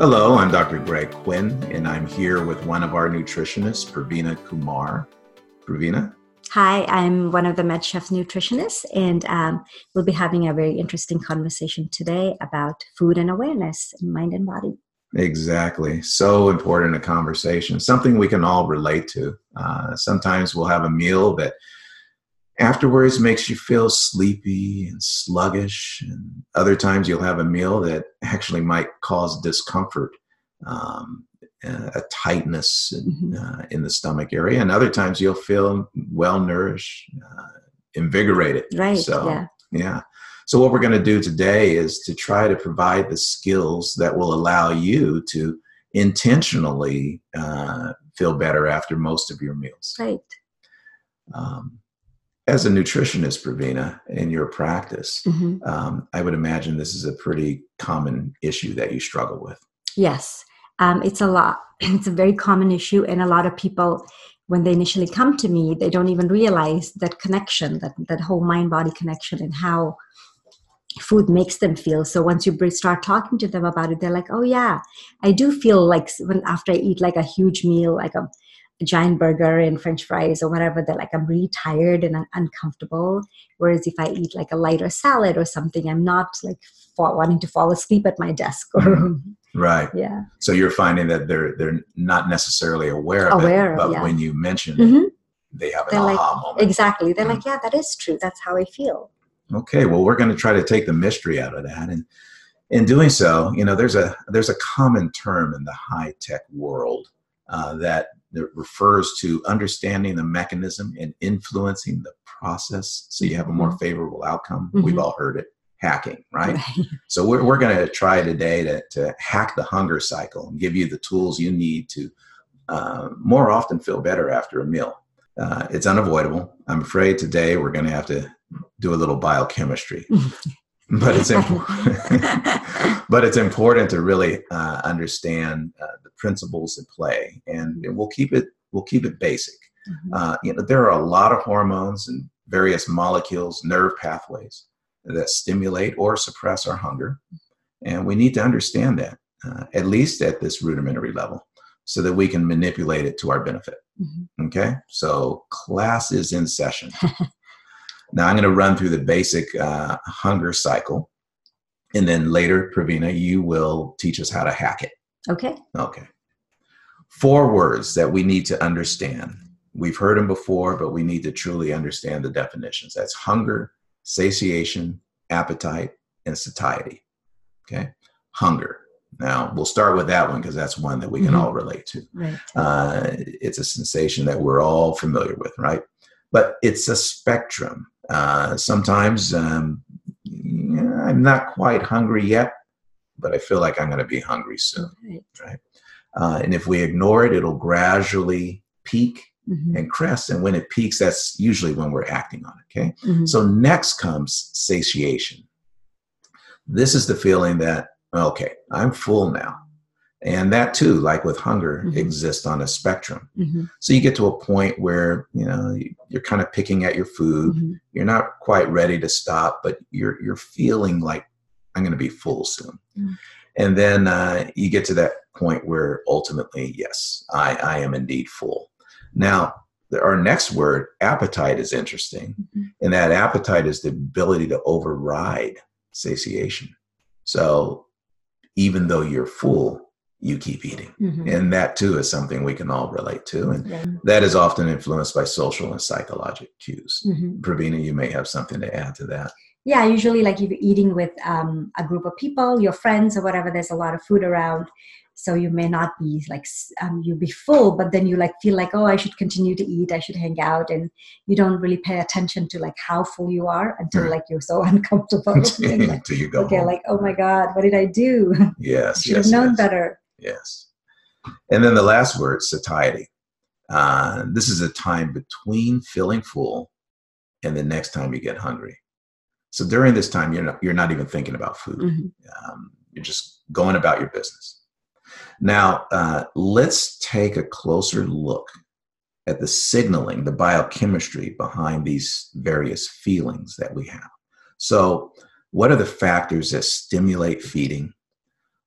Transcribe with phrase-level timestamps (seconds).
[0.00, 0.78] Hello, I'm Dr.
[0.78, 5.06] Greg Quinn, and I'm here with one of our nutritionists, Pravina Kumar.
[5.68, 6.14] Pravina?
[6.52, 9.62] Hi, I'm one of the MedChef nutritionists, and um,
[9.94, 14.46] we'll be having a very interesting conversation today about food and awareness in mind and
[14.46, 14.72] body.
[15.16, 16.00] Exactly.
[16.00, 19.36] So important a conversation, something we can all relate to.
[19.54, 21.52] Uh, sometimes we'll have a meal that
[22.60, 28.04] afterwards makes you feel sleepy and sluggish and other times you'll have a meal that
[28.22, 30.12] actually might cause discomfort
[30.66, 31.24] um,
[31.64, 33.36] a tightness in, mm-hmm.
[33.36, 37.60] uh, in, the stomach area and other times you'll feel well nourished uh,
[37.94, 38.64] invigorated.
[38.74, 39.46] Right so yeah.
[39.72, 40.00] yeah.
[40.46, 44.16] So what we're going to do today is to try to provide the skills that
[44.16, 45.58] will allow you to
[45.92, 49.94] intentionally uh, feel better after most of your meals.
[49.98, 50.18] Right.
[51.34, 51.78] Um,
[52.50, 55.62] as a nutritionist, Pravina, in your practice, mm-hmm.
[55.68, 59.58] um, I would imagine this is a pretty common issue that you struggle with.
[59.96, 60.44] Yes,
[60.80, 61.58] um, it's a lot.
[61.82, 64.04] It's a very common issue, and a lot of people,
[64.48, 68.44] when they initially come to me, they don't even realize that connection, that that whole
[68.44, 69.96] mind-body connection, and how
[71.00, 72.04] food makes them feel.
[72.04, 74.80] So once you start talking to them about it, they're like, "Oh yeah,
[75.22, 78.28] I do feel like when after I eat like a huge meal, like a
[78.84, 83.22] giant burger and french fries or whatever they're like i'm really tired and I'm uncomfortable
[83.58, 86.58] whereas if i eat like a lighter salad or something i'm not like
[86.98, 89.30] wanting to fall asleep at my desk or mm-hmm.
[89.58, 93.90] right yeah so you're finding that they're they're not necessarily aware of aware it but
[93.90, 94.02] yeah.
[94.02, 94.96] when you mention mm-hmm.
[94.96, 95.12] it
[95.52, 97.36] they have an they're aha like, moment exactly they're mm-hmm.
[97.36, 99.10] like yeah that is true that's how i feel
[99.54, 102.04] okay well we're going to try to take the mystery out of that and
[102.70, 106.42] in doing so you know there's a there's a common term in the high tech
[106.52, 107.08] world
[107.48, 113.48] uh, that that refers to understanding the mechanism and influencing the process so you have
[113.48, 113.78] a more mm-hmm.
[113.78, 114.70] favorable outcome.
[114.74, 114.82] Mm-hmm.
[114.84, 115.46] We've all heard it
[115.78, 116.56] hacking, right?
[116.56, 116.86] right.
[117.08, 120.76] So we're, we're going to try today to, to hack the hunger cycle and give
[120.76, 122.10] you the tools you need to
[122.68, 124.94] uh, more often feel better after a meal.
[125.40, 126.54] Uh, it's unavoidable.
[126.68, 128.30] I'm afraid today we're going to have to
[128.78, 130.04] do a little biochemistry.
[130.90, 131.98] but it's important.
[133.08, 138.32] but it's important to really uh, understand uh, the principles at play, and we'll keep
[138.32, 139.54] it we'll keep it basic.
[139.88, 140.14] Mm-hmm.
[140.14, 144.66] Uh, you know, there are a lot of hormones and various molecules, nerve pathways
[145.04, 147.18] that stimulate or suppress our hunger,
[147.84, 151.46] and we need to understand that uh, at least at this rudimentary level,
[151.84, 153.76] so that we can manipulate it to our benefit.
[154.00, 154.46] Mm-hmm.
[154.46, 156.90] Okay, so class is in session.
[158.12, 161.10] Now I'm going to run through the basic uh, hunger cycle,
[161.94, 164.92] and then later, Pravina, you will teach us how to hack it.
[165.28, 165.56] Okay.
[165.76, 166.06] Okay.
[167.08, 169.36] Four words that we need to understand.
[169.74, 172.94] We've heard them before, but we need to truly understand the definitions.
[172.94, 173.72] That's hunger,
[174.02, 175.00] satiation,
[175.30, 175.92] appetite,
[176.26, 177.04] and satiety.
[177.70, 177.90] Okay.
[178.32, 178.80] Hunger.
[179.18, 181.40] Now, we'll start with that one because that's one that we can mm-hmm.
[181.40, 182.02] all relate to.
[182.14, 182.38] Right.
[182.54, 185.82] Uh, it's a sensation that we're all familiar with, right?
[186.32, 187.88] But it's a spectrum.
[188.08, 189.82] Uh, sometimes um,
[190.24, 192.52] yeah, I'm not quite hungry yet,
[193.18, 195.24] but I feel like I'm going to be hungry soon, right?
[195.44, 195.58] right?
[196.16, 199.76] Uh, and if we ignore it, it'll gradually peak mm-hmm.
[199.76, 200.30] and crest.
[200.30, 202.78] And when it peaks, that's usually when we're acting on it.
[202.78, 202.94] Okay.
[203.04, 203.26] Mm-hmm.
[203.26, 205.44] So next comes satiation.
[206.66, 209.60] This is the feeling that, okay, I'm full now
[210.22, 211.96] and that too like with hunger mm-hmm.
[211.96, 213.64] exists on a spectrum mm-hmm.
[213.80, 215.76] so you get to a point where you know
[216.08, 217.72] you're kind of picking at your food mm-hmm.
[217.92, 221.26] you're not quite ready to stop but you're you're feeling like
[221.74, 223.14] i'm going to be full soon mm.
[223.56, 228.28] and then uh, you get to that point where ultimately yes i i am indeed
[228.28, 228.70] full
[229.14, 229.54] now
[230.02, 232.66] our next word appetite is interesting mm-hmm.
[232.82, 235.56] and that appetite is the ability to override
[235.92, 236.68] satiation
[237.24, 237.86] so
[238.56, 239.89] even though you're full
[240.20, 240.94] you keep eating.
[241.00, 241.28] Mm-hmm.
[241.28, 243.50] And that too is something we can all relate to.
[243.50, 243.84] And yeah.
[244.04, 247.02] that is often influenced by social and psychological cues.
[247.06, 249.32] mm Pravina, you may have something to add to that.
[249.64, 253.22] Yeah, usually like if you're eating with um, a group of people, your friends or
[253.22, 254.68] whatever, there's a lot of food around.
[255.14, 256.46] So you may not be like,
[256.80, 259.64] um, you'll be full, but then you like feel like, oh, I should continue to
[259.64, 259.92] eat.
[259.92, 260.70] I should hang out.
[260.70, 260.90] And
[261.26, 264.10] you don't really pay attention to like how full you are until mm.
[264.10, 265.32] like you're so uncomfortable.
[265.34, 266.66] until like, you go Okay, home.
[266.66, 268.32] like, oh my God, what did I do?
[268.58, 269.04] Yes.
[269.04, 269.56] You should yes, have known yes.
[269.58, 269.99] better.
[270.20, 270.68] Yes.
[271.50, 273.08] And then the last word, satiety.
[273.70, 276.70] Uh, this is a time between feeling full
[277.44, 278.76] and the next time you get hungry.
[279.50, 281.78] So during this time, you're not, you're not even thinking about food.
[281.78, 282.50] Mm-hmm.
[282.50, 284.64] Um, you're just going about your business.
[285.40, 288.48] Now, uh, let's take a closer look
[289.26, 294.08] at the signaling, the biochemistry behind these various feelings that we have.
[294.58, 295.12] So,
[295.52, 297.92] what are the factors that stimulate feeding?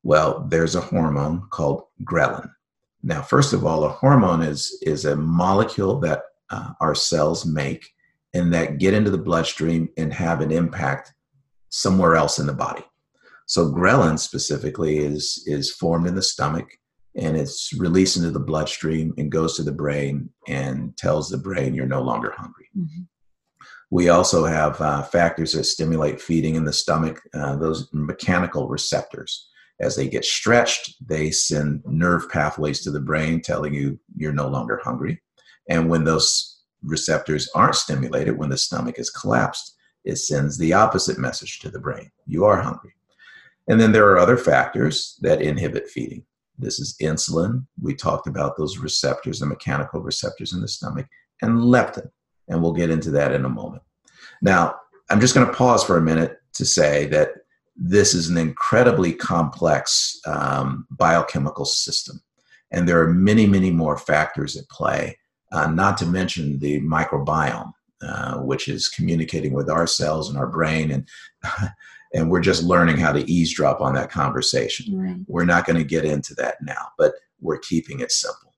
[0.03, 2.49] Well, there's a hormone called ghrelin.
[3.01, 7.89] Now, first of all, a hormone is, is a molecule that uh, our cells make
[8.33, 11.13] and that get into the bloodstream and have an impact
[11.69, 12.83] somewhere else in the body.
[13.45, 16.69] So ghrelin specifically is, is formed in the stomach
[17.15, 21.73] and it's released into the bloodstream and goes to the brain and tells the brain
[21.73, 22.69] you're no longer hungry.
[22.77, 23.03] Mm-hmm.
[23.91, 29.49] We also have uh, factors that stimulate feeding in the stomach, uh, those mechanical receptors.
[29.79, 34.47] As they get stretched, they send nerve pathways to the brain telling you you're no
[34.47, 35.21] longer hungry.
[35.69, 41.17] And when those receptors aren't stimulated, when the stomach is collapsed, it sends the opposite
[41.17, 42.93] message to the brain you are hungry.
[43.67, 46.25] And then there are other factors that inhibit feeding.
[46.59, 47.65] This is insulin.
[47.81, 51.07] We talked about those receptors, the mechanical receptors in the stomach,
[51.41, 52.09] and leptin.
[52.49, 53.83] And we'll get into that in a moment.
[54.41, 54.75] Now,
[55.09, 57.29] I'm just going to pause for a minute to say that
[57.75, 62.21] this is an incredibly complex um, biochemical system.
[62.71, 65.17] And there are many, many more factors at play,
[65.51, 67.71] uh, not to mention the microbiome,
[68.01, 70.91] uh, which is communicating with our cells and our brain.
[70.91, 71.07] And
[72.13, 74.97] and we're just learning how to eavesdrop on that conversation.
[74.97, 75.17] Right.
[75.27, 78.53] We're not going to get into that now, but we're keeping it simple.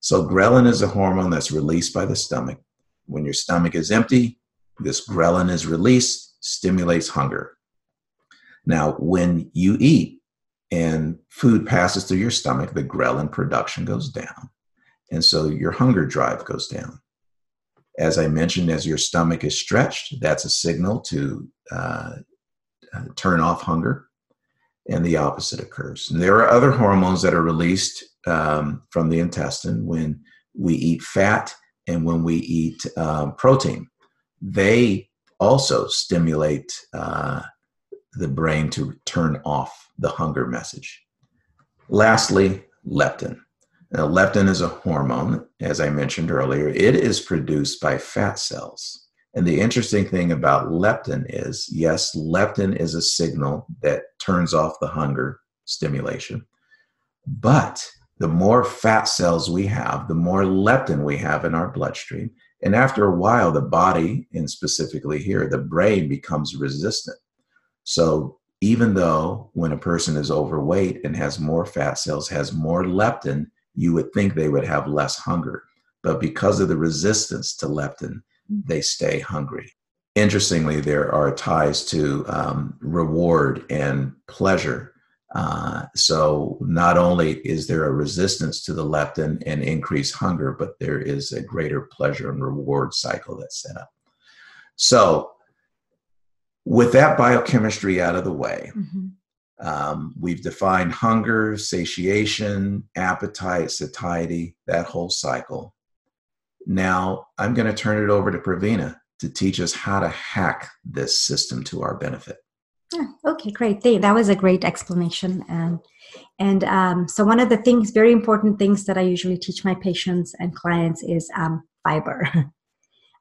[0.00, 2.60] So, ghrelin is a hormone that's released by the stomach.
[3.06, 4.38] When your stomach is empty,
[4.78, 7.57] this ghrelin is released, stimulates hunger.
[8.68, 10.20] Now, when you eat
[10.70, 14.50] and food passes through your stomach, the ghrelin production goes down.
[15.10, 17.00] And so your hunger drive goes down.
[17.98, 22.12] As I mentioned, as your stomach is stretched, that's a signal to uh,
[22.94, 24.06] uh, turn off hunger,
[24.88, 26.10] and the opposite occurs.
[26.10, 30.20] And there are other hormones that are released um, from the intestine when
[30.54, 31.54] we eat fat
[31.86, 33.88] and when we eat um, protein.
[34.42, 35.08] They
[35.40, 37.40] also stimulate uh,
[38.18, 41.04] the brain to turn off the hunger message.
[41.88, 43.38] Lastly, leptin.
[43.90, 46.68] Now, leptin is a hormone, as I mentioned earlier.
[46.68, 49.06] It is produced by fat cells.
[49.34, 54.80] And the interesting thing about leptin is yes, leptin is a signal that turns off
[54.80, 56.44] the hunger stimulation.
[57.26, 57.88] But
[58.18, 62.30] the more fat cells we have, the more leptin we have in our bloodstream.
[62.62, 67.16] And after a while, the body, and specifically here, the brain becomes resistant.
[67.88, 72.84] So even though when a person is overweight and has more fat cells, has more
[72.84, 75.64] leptin, you would think they would have less hunger.
[76.02, 78.20] But because of the resistance to leptin,
[78.50, 79.72] they stay hungry.
[80.14, 84.92] Interestingly, there are ties to um, reward and pleasure.
[85.34, 90.78] Uh, so, not only is there a resistance to the leptin and increased hunger, but
[90.78, 93.90] there is a greater pleasure and reward cycle that's set up.
[94.76, 95.32] So,
[96.68, 99.66] with that biochemistry out of the way, mm-hmm.
[99.66, 105.74] um, we've defined hunger, satiation, appetite, satiety, that whole cycle.
[106.66, 110.70] Now I'm going to turn it over to Pravina to teach us how to hack
[110.84, 112.36] this system to our benefit.
[113.26, 113.80] Okay, great.
[113.82, 115.44] That was a great explanation.
[115.48, 115.80] Um,
[116.38, 119.74] and um, so, one of the things, very important things that I usually teach my
[119.74, 122.30] patients and clients is um, fiber.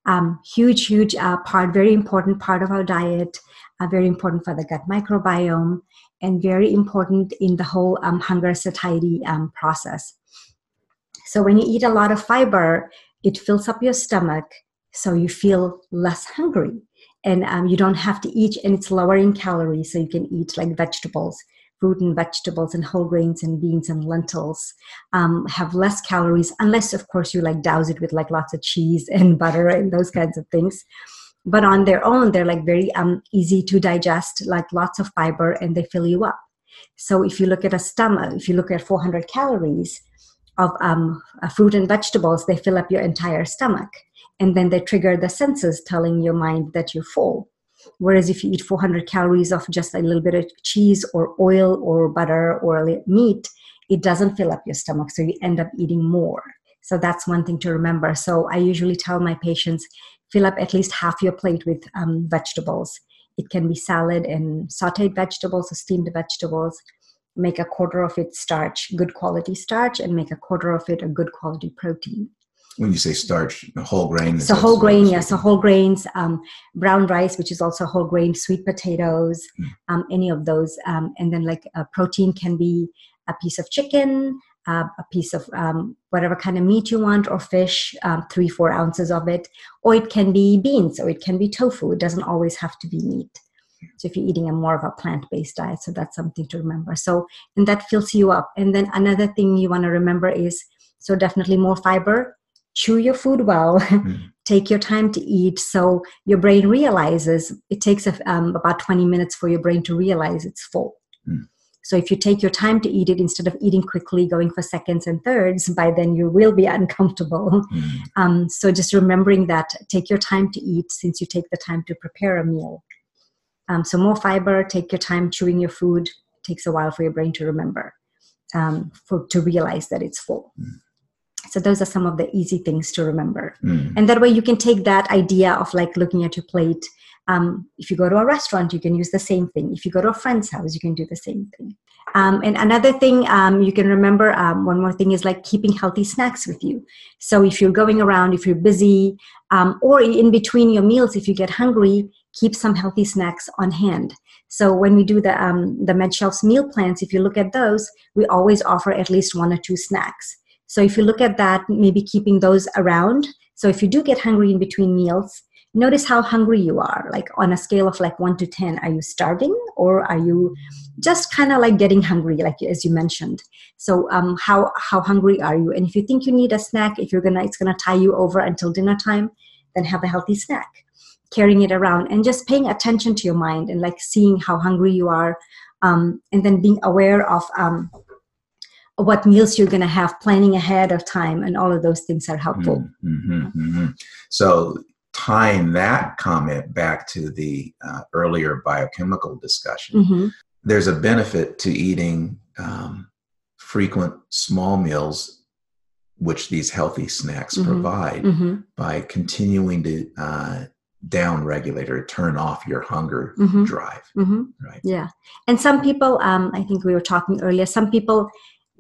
[0.08, 3.38] Um, huge, huge uh, part, very important part of our diet,
[3.80, 5.82] uh, very important for the gut microbiome,
[6.22, 10.14] and very important in the whole um, hunger satiety um, process.
[11.26, 12.90] So, when you eat a lot of fiber,
[13.24, 14.46] it fills up your stomach
[14.94, 16.82] so you feel less hungry
[17.24, 20.26] and um, you don't have to eat and it's lower in calories so you can
[20.34, 21.38] eat like vegetables
[21.80, 24.74] fruit and vegetables and whole grains and beans and lentils
[25.14, 28.62] um, have less calories unless of course you like douse it with like lots of
[28.62, 30.84] cheese and butter and those kinds of things
[31.46, 35.52] but on their own they're like very um, easy to digest like lots of fiber
[35.54, 36.40] and they fill you up
[36.96, 40.02] so if you look at a stomach if you look at 400 calories
[40.58, 43.90] of um, uh, fruit and vegetables, they fill up your entire stomach.
[44.40, 47.50] And then they trigger the senses telling your mind that you're full.
[48.00, 51.82] Whereas if you eat 400 calories of just a little bit of cheese or oil
[51.84, 53.48] or butter or meat,
[53.90, 55.12] it doesn't fill up your stomach.
[55.12, 56.44] So you end up eating more.
[56.82, 58.16] So that's one thing to remember.
[58.16, 59.86] So I usually tell my patients
[60.32, 63.00] fill up at least half your plate with um, vegetables.
[63.38, 66.82] It can be salad and sauteed vegetables or steamed vegetables
[67.38, 71.02] make a quarter of it starch, good quality starch, and make a quarter of it
[71.02, 72.30] a good quality protein.
[72.78, 74.40] When you say starch, whole grain.
[74.40, 75.30] So whole grain, yes.
[75.30, 76.42] So whole grains, um,
[76.76, 79.66] brown rice, which is also whole grain, sweet potatoes, mm.
[79.90, 82.88] um, any of those, um, and then like a protein can be
[83.28, 87.28] a piece of chicken, uh, a piece of um, whatever kind of meat you want,
[87.28, 89.48] or fish, um, three four ounces of it,
[89.82, 91.92] or it can be beans, or it can be tofu.
[91.92, 93.40] It doesn't always have to be meat.
[93.98, 96.96] So if you're eating a more of a plant-based diet, so that's something to remember.
[96.96, 98.52] So and that fills you up.
[98.56, 100.64] And then another thing you want to remember is
[101.00, 102.37] so definitely more fiber.
[102.78, 103.80] Chew your food well.
[103.90, 104.32] Mm.
[104.46, 105.60] Take your time to eat.
[105.60, 110.46] So your brain realizes it takes um, about 20 minutes for your brain to realize
[110.46, 110.94] it's full.
[111.28, 111.50] Mm.
[111.84, 114.62] So if you take your time to eat it instead of eating quickly, going for
[114.62, 117.66] seconds and thirds, by then you will be uncomfortable.
[117.74, 118.02] Mm.
[118.16, 121.84] Um, so just remembering that, take your time to eat since you take the time
[121.88, 122.86] to prepare a meal.
[123.68, 126.08] Um, so more fiber, take your time chewing your food.
[126.08, 127.94] It takes a while for your brain to remember,
[128.54, 130.54] um, for to realize that it's full.
[130.58, 130.80] Mm.
[131.50, 133.56] So those are some of the easy things to remember.
[133.64, 133.94] Mm.
[133.96, 136.86] And that way you can take that idea of like looking at your plate
[137.28, 139.74] um, if you go to a restaurant, you can use the same thing.
[139.74, 141.76] If you go to a friend's house, you can do the same thing.
[142.16, 145.74] Um, and another thing um, you can remember, um, one more thing is like keeping
[145.74, 146.86] healthy snacks with you.
[147.20, 149.18] So if you're going around, if you're busy,
[149.52, 153.72] um, or in between your meals, if you get hungry, keep some healthy snacks on
[153.72, 154.14] hand.
[154.48, 157.92] So when we do the um, the MedChef's meal plans, if you look at those,
[158.16, 160.38] we always offer at least one or two snacks.
[160.68, 163.28] So if you look at that, maybe keeping those around.
[163.56, 165.42] So if you do get hungry in between meals,
[165.74, 167.10] notice how hungry you are.
[167.12, 170.56] Like on a scale of like 1 to 10 are you starving or are you
[171.00, 173.44] just kind of like getting hungry like as you mentioned?
[173.78, 175.72] So um, how how hungry are you?
[175.72, 178.16] And if you think you need a snack if you're gonna it's gonna tie you
[178.16, 179.32] over until dinner time
[179.76, 180.84] then have a healthy snack.
[181.32, 184.94] Carrying it around and just paying attention to your mind and like seeing how hungry
[184.94, 185.38] you are
[185.82, 187.92] um, and then being aware of um,
[188.98, 192.28] what meals you're going to have planning ahead of time and all of those things
[192.30, 193.88] are helpful mm-hmm, mm-hmm.
[194.30, 194.76] so
[195.18, 200.28] tying that comment back to the uh, earlier biochemical discussion, mm-hmm.
[200.64, 203.10] there's a benefit to eating um,
[203.58, 205.44] frequent small meals,
[206.20, 207.68] which these healthy snacks mm-hmm.
[207.68, 208.58] provide, mm-hmm.
[208.78, 210.66] by continuing to uh,
[211.10, 213.64] down regulate or turn off your hunger mm-hmm.
[213.64, 214.04] drive.
[214.16, 214.44] Mm-hmm.
[214.64, 214.82] Right.
[214.84, 215.08] Yeah.
[215.48, 218.30] And some people, um, I think we were talking earlier, some people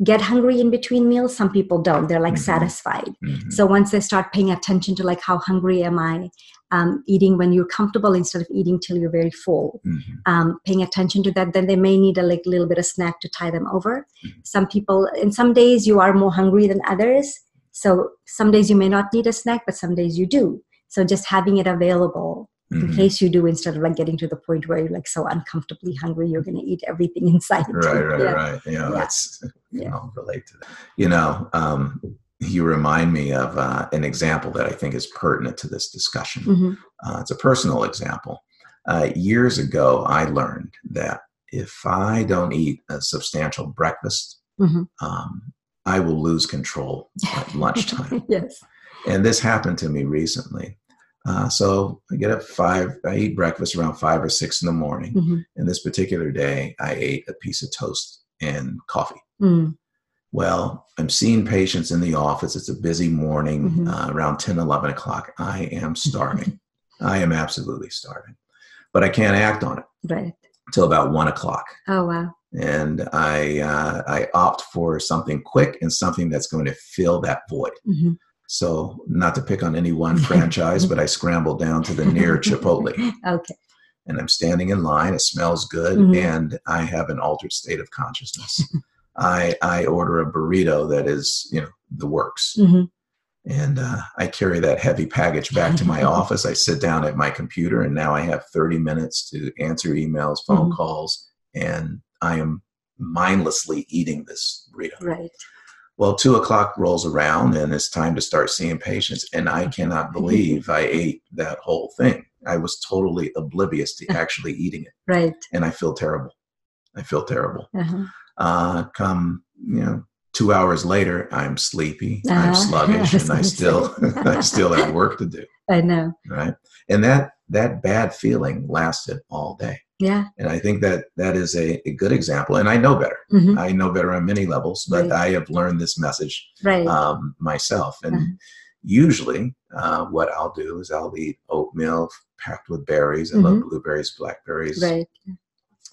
[0.03, 2.51] get hungry in between meals some people don't they're like mm-hmm.
[2.51, 3.49] satisfied mm-hmm.
[3.49, 6.29] so once they start paying attention to like how hungry am i
[6.69, 10.13] um, eating when you're comfortable instead of eating till you're very full mm-hmm.
[10.25, 13.19] um, paying attention to that then they may need a like little bit of snack
[13.21, 14.39] to tie them over mm-hmm.
[14.43, 17.39] some people in some days you are more hungry than others
[17.71, 21.03] so some days you may not need a snack but some days you do so
[21.03, 22.89] just having it available mm-hmm.
[22.89, 25.25] in case you do instead of like getting to the point where you're like so
[25.27, 28.31] uncomfortably hungry you're going to eat everything inside right right yeah.
[28.31, 28.99] right you know yeah.
[28.99, 29.93] that's yeah.
[29.93, 32.01] i'll relate to that you know um,
[32.39, 36.43] you remind me of uh, an example that i think is pertinent to this discussion
[36.43, 36.73] mm-hmm.
[37.05, 38.43] uh, it's a personal example
[38.87, 41.21] uh, years ago i learned that
[41.51, 44.83] if i don't eat a substantial breakfast mm-hmm.
[45.05, 45.41] um,
[45.85, 48.63] i will lose control at lunchtime yes
[49.07, 50.77] and this happened to me recently
[51.27, 54.71] uh, so I get up five, I eat breakfast around five or six in the
[54.71, 55.13] morning.
[55.13, 55.37] Mm-hmm.
[55.57, 59.21] And this particular day, I ate a piece of toast and coffee.
[59.41, 59.77] Mm.
[60.31, 62.55] Well, I'm seeing patients in the office.
[62.55, 63.87] It's a busy morning, mm-hmm.
[63.87, 65.33] uh, around 10, 11 o'clock.
[65.37, 66.59] I am starving.
[67.01, 68.35] I am absolutely starving.
[68.93, 70.33] But I can't act on it right.
[70.67, 71.65] until about one o'clock.
[71.89, 72.33] Oh, wow.
[72.57, 77.41] And I, uh, I opt for something quick and something that's going to fill that
[77.49, 77.73] void.
[77.85, 78.13] Mm-hmm.
[78.47, 82.37] So, not to pick on any one franchise, but I scrambled down to the near
[82.37, 82.93] Chipotle.
[83.25, 83.55] Okay.
[84.07, 85.13] And I'm standing in line.
[85.13, 86.15] It smells good, mm-hmm.
[86.15, 88.63] and I have an altered state of consciousness.
[89.17, 92.83] I I order a burrito that is you know the works, mm-hmm.
[93.51, 96.45] and uh, I carry that heavy package back to my office.
[96.45, 100.37] I sit down at my computer, and now I have 30 minutes to answer emails,
[100.47, 100.73] phone mm-hmm.
[100.73, 102.61] calls, and I am
[102.97, 105.01] mindlessly eating this burrito.
[105.01, 105.31] Right.
[105.97, 109.27] Well, two o'clock rolls around and it's time to start seeing patients.
[109.33, 112.25] And I cannot believe I ate that whole thing.
[112.45, 114.93] I was totally oblivious to actually eating it.
[115.07, 115.33] Right.
[115.53, 116.35] And I feel terrible.
[116.95, 117.67] I feel terrible.
[117.77, 118.05] Uh-huh.
[118.37, 122.39] Uh, come, you know, two hours later, I'm sleepy, uh-huh.
[122.39, 125.43] I'm sluggish, and I still, I still have work to do.
[125.69, 126.13] I know.
[126.27, 126.53] Right.
[126.89, 129.79] And that, that bad feeling lasted all day.
[129.99, 130.25] Yeah.
[130.37, 132.57] And I think that that is a, a good example.
[132.57, 133.17] And I know better.
[133.31, 133.57] Mm-hmm.
[133.57, 135.11] I know better on many levels, but right.
[135.11, 136.85] I have learned this message right.
[136.87, 137.97] um, myself.
[138.03, 138.25] And uh-huh.
[138.83, 143.33] usually, uh, what I'll do is I'll eat oatmeal packed with berries.
[143.33, 143.45] I mm-hmm.
[143.45, 144.83] love blueberries, blackberries.
[144.83, 145.07] Right.
[145.25, 145.37] In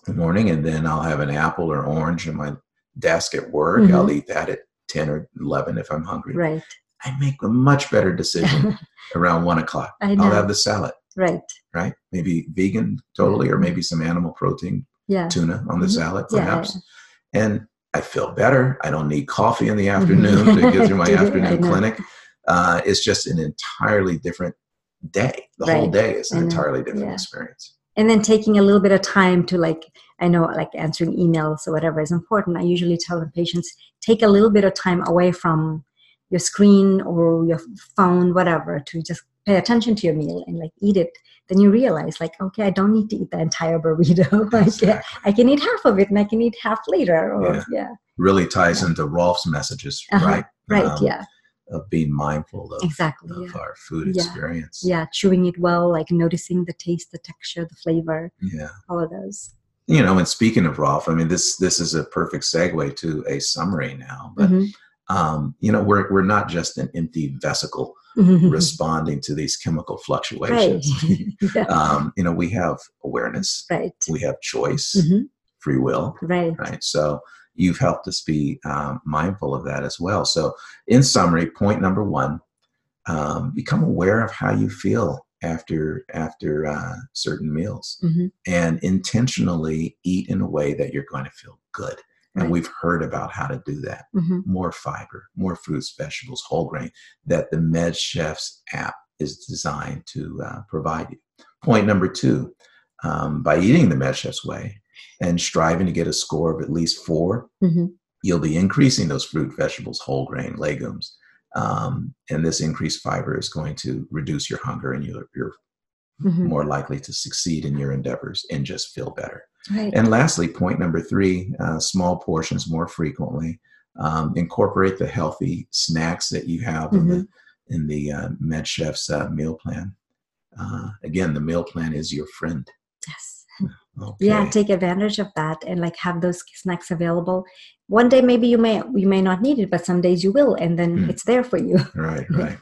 [0.06, 2.52] the morning, and then I'll have an apple or orange in my
[2.98, 3.82] desk at work.
[3.82, 3.94] Mm-hmm.
[3.94, 6.34] I'll eat that at 10 or 11 if I'm hungry.
[6.34, 6.62] Right.
[7.02, 8.78] I make a much better decision
[9.14, 9.94] around one o'clock.
[10.00, 10.92] I will have the salad.
[11.16, 11.40] Right.
[11.74, 11.92] Right.
[12.12, 15.28] Maybe vegan totally, or maybe some animal protein yeah.
[15.28, 15.94] tuna on the mm-hmm.
[15.94, 16.78] salad, perhaps.
[17.32, 17.42] Yeah.
[17.42, 18.78] And I feel better.
[18.82, 20.02] I don't need coffee in the mm-hmm.
[20.02, 22.00] afternoon to get through my afternoon clinic.
[22.46, 24.54] Uh, it's just an entirely different
[25.10, 25.48] day.
[25.58, 25.76] The right.
[25.78, 27.14] whole day is an entirely different yeah.
[27.14, 27.76] experience.
[27.96, 29.84] and then taking a little bit of time to like
[30.20, 34.22] i know like answering emails or whatever is important i usually tell the patients take
[34.22, 35.84] a little bit of time away from
[36.30, 37.60] your screen or your
[37.96, 41.10] phone whatever to just pay attention to your meal and like eat it
[41.48, 44.88] then you realize like okay i don't need to eat the entire burrito exactly.
[45.24, 47.54] I, can, I can eat half of it and i can eat half later or,
[47.54, 47.64] yeah.
[47.70, 47.88] yeah.
[48.16, 48.88] really ties yeah.
[48.88, 50.26] into rolf's messages uh-huh.
[50.26, 51.24] right right um, yeah
[51.70, 53.60] of being mindful of, exactly, of yeah.
[53.60, 54.22] our food yeah.
[54.22, 54.82] experience.
[54.84, 58.32] Yeah, chewing it well, like noticing the taste, the texture, the flavor.
[58.42, 59.54] Yeah, all of those.
[59.86, 63.24] You know, and speaking of Rolf, I mean this this is a perfect segue to
[63.28, 64.32] a summary now.
[64.36, 65.16] But mm-hmm.
[65.16, 68.48] um, you know, we're we're not just an empty vesicle mm-hmm.
[68.48, 70.90] responding to these chemical fluctuations.
[71.02, 71.26] Right.
[71.54, 71.62] yeah.
[71.64, 73.64] um, you know, we have awareness.
[73.70, 73.92] Right.
[74.08, 74.94] We have choice.
[74.96, 75.24] Mm-hmm.
[75.58, 76.14] Free will.
[76.20, 76.52] Right.
[76.58, 76.84] Right.
[76.84, 77.20] So
[77.54, 80.24] you've helped us be um, mindful of that as well.
[80.24, 80.54] So,
[80.86, 82.40] in summary, point number one:
[83.06, 88.26] um, become aware of how you feel after after uh, certain meals, mm-hmm.
[88.46, 91.96] and intentionally eat in a way that you're going to feel good.
[92.34, 92.50] And right.
[92.50, 94.06] we've heard about how to do that.
[94.14, 94.40] Mm-hmm.
[94.44, 96.90] More fiber, more fruits, vegetables, whole grain.
[97.26, 101.18] That the Med Chefs app is designed to uh, provide you.
[101.62, 102.54] Point number two:
[103.04, 104.80] um, by eating the Med Chefs way,
[105.20, 107.86] and striving to get a score of at least 4 mm-hmm.
[108.22, 111.16] you'll be increasing those fruit, vegetables, whole grain, legumes.
[111.56, 115.54] Um, and this increased fiber is going to reduce your hunger and you're, you're
[116.22, 116.46] mm-hmm.
[116.46, 119.44] more likely to succeed in your endeavors and just feel better.
[119.70, 119.92] Right.
[119.94, 123.60] And lastly, point number three uh, small portions more frequently.
[123.98, 126.96] Um, incorporate the healthy snacks that you have mm-hmm.
[126.96, 127.28] in the,
[127.68, 129.94] in the uh, MedChef's uh, meal plan.
[130.58, 132.68] Uh, again, the meal plan is your friend.
[133.06, 133.34] Yes
[134.02, 134.26] Okay.
[134.26, 137.44] Yeah, take advantage of that and like have those snacks available.
[137.86, 140.54] One day maybe you may you may not need it, but some days you will,
[140.54, 141.08] and then mm.
[141.08, 141.78] it's there for you.
[141.94, 142.58] Right, right.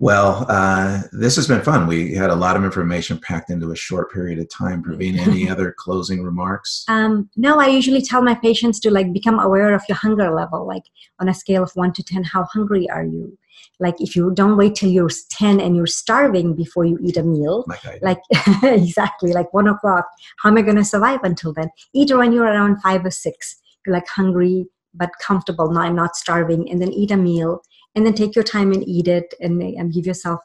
[0.00, 1.86] Well, uh, this has been fun.
[1.86, 4.82] We had a lot of information packed into a short period of time.
[4.86, 6.84] Praveen, any other closing remarks?
[6.88, 10.66] Um, no, I usually tell my patients to like become aware of your hunger level.
[10.66, 10.84] Like
[11.20, 13.36] on a scale of one to ten, how hungry are you?
[13.78, 17.22] like if you don't wait till you're 10 and you're starving before you eat a
[17.22, 17.64] meal
[18.00, 18.18] like
[18.62, 20.06] exactly like one o'clock
[20.38, 23.60] how am i going to survive until then eat when you're around five or six
[23.84, 27.62] you're like hungry but comfortable not not starving and then eat a meal
[27.94, 30.40] and then take your time and eat it and, and give yourself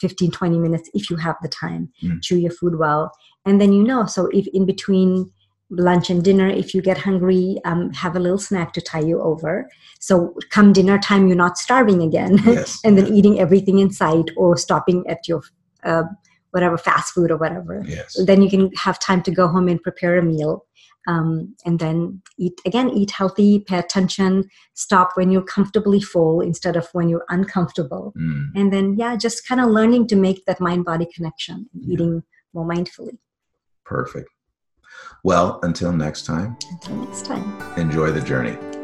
[0.00, 2.22] 15 20 minutes if you have the time mm.
[2.22, 3.12] chew your food well
[3.44, 5.30] and then you know so if in between
[5.70, 9.20] lunch and dinner if you get hungry um, have a little snack to tie you
[9.20, 12.80] over so come dinner time you're not starving again yes.
[12.84, 15.42] and then eating everything in sight or stopping at your
[15.84, 16.04] uh,
[16.50, 18.16] whatever fast food or whatever yes.
[18.26, 20.64] then you can have time to go home and prepare a meal
[21.06, 26.76] um, and then eat again eat healthy pay attention stop when you're comfortably full instead
[26.76, 28.46] of when you're uncomfortable mm.
[28.54, 31.94] and then yeah just kind of learning to make that mind body connection and yeah.
[31.94, 33.18] eating more mindfully
[33.84, 34.28] perfect
[35.24, 36.56] well, until next time.
[36.70, 37.78] Until next time.
[37.78, 38.83] Enjoy the journey.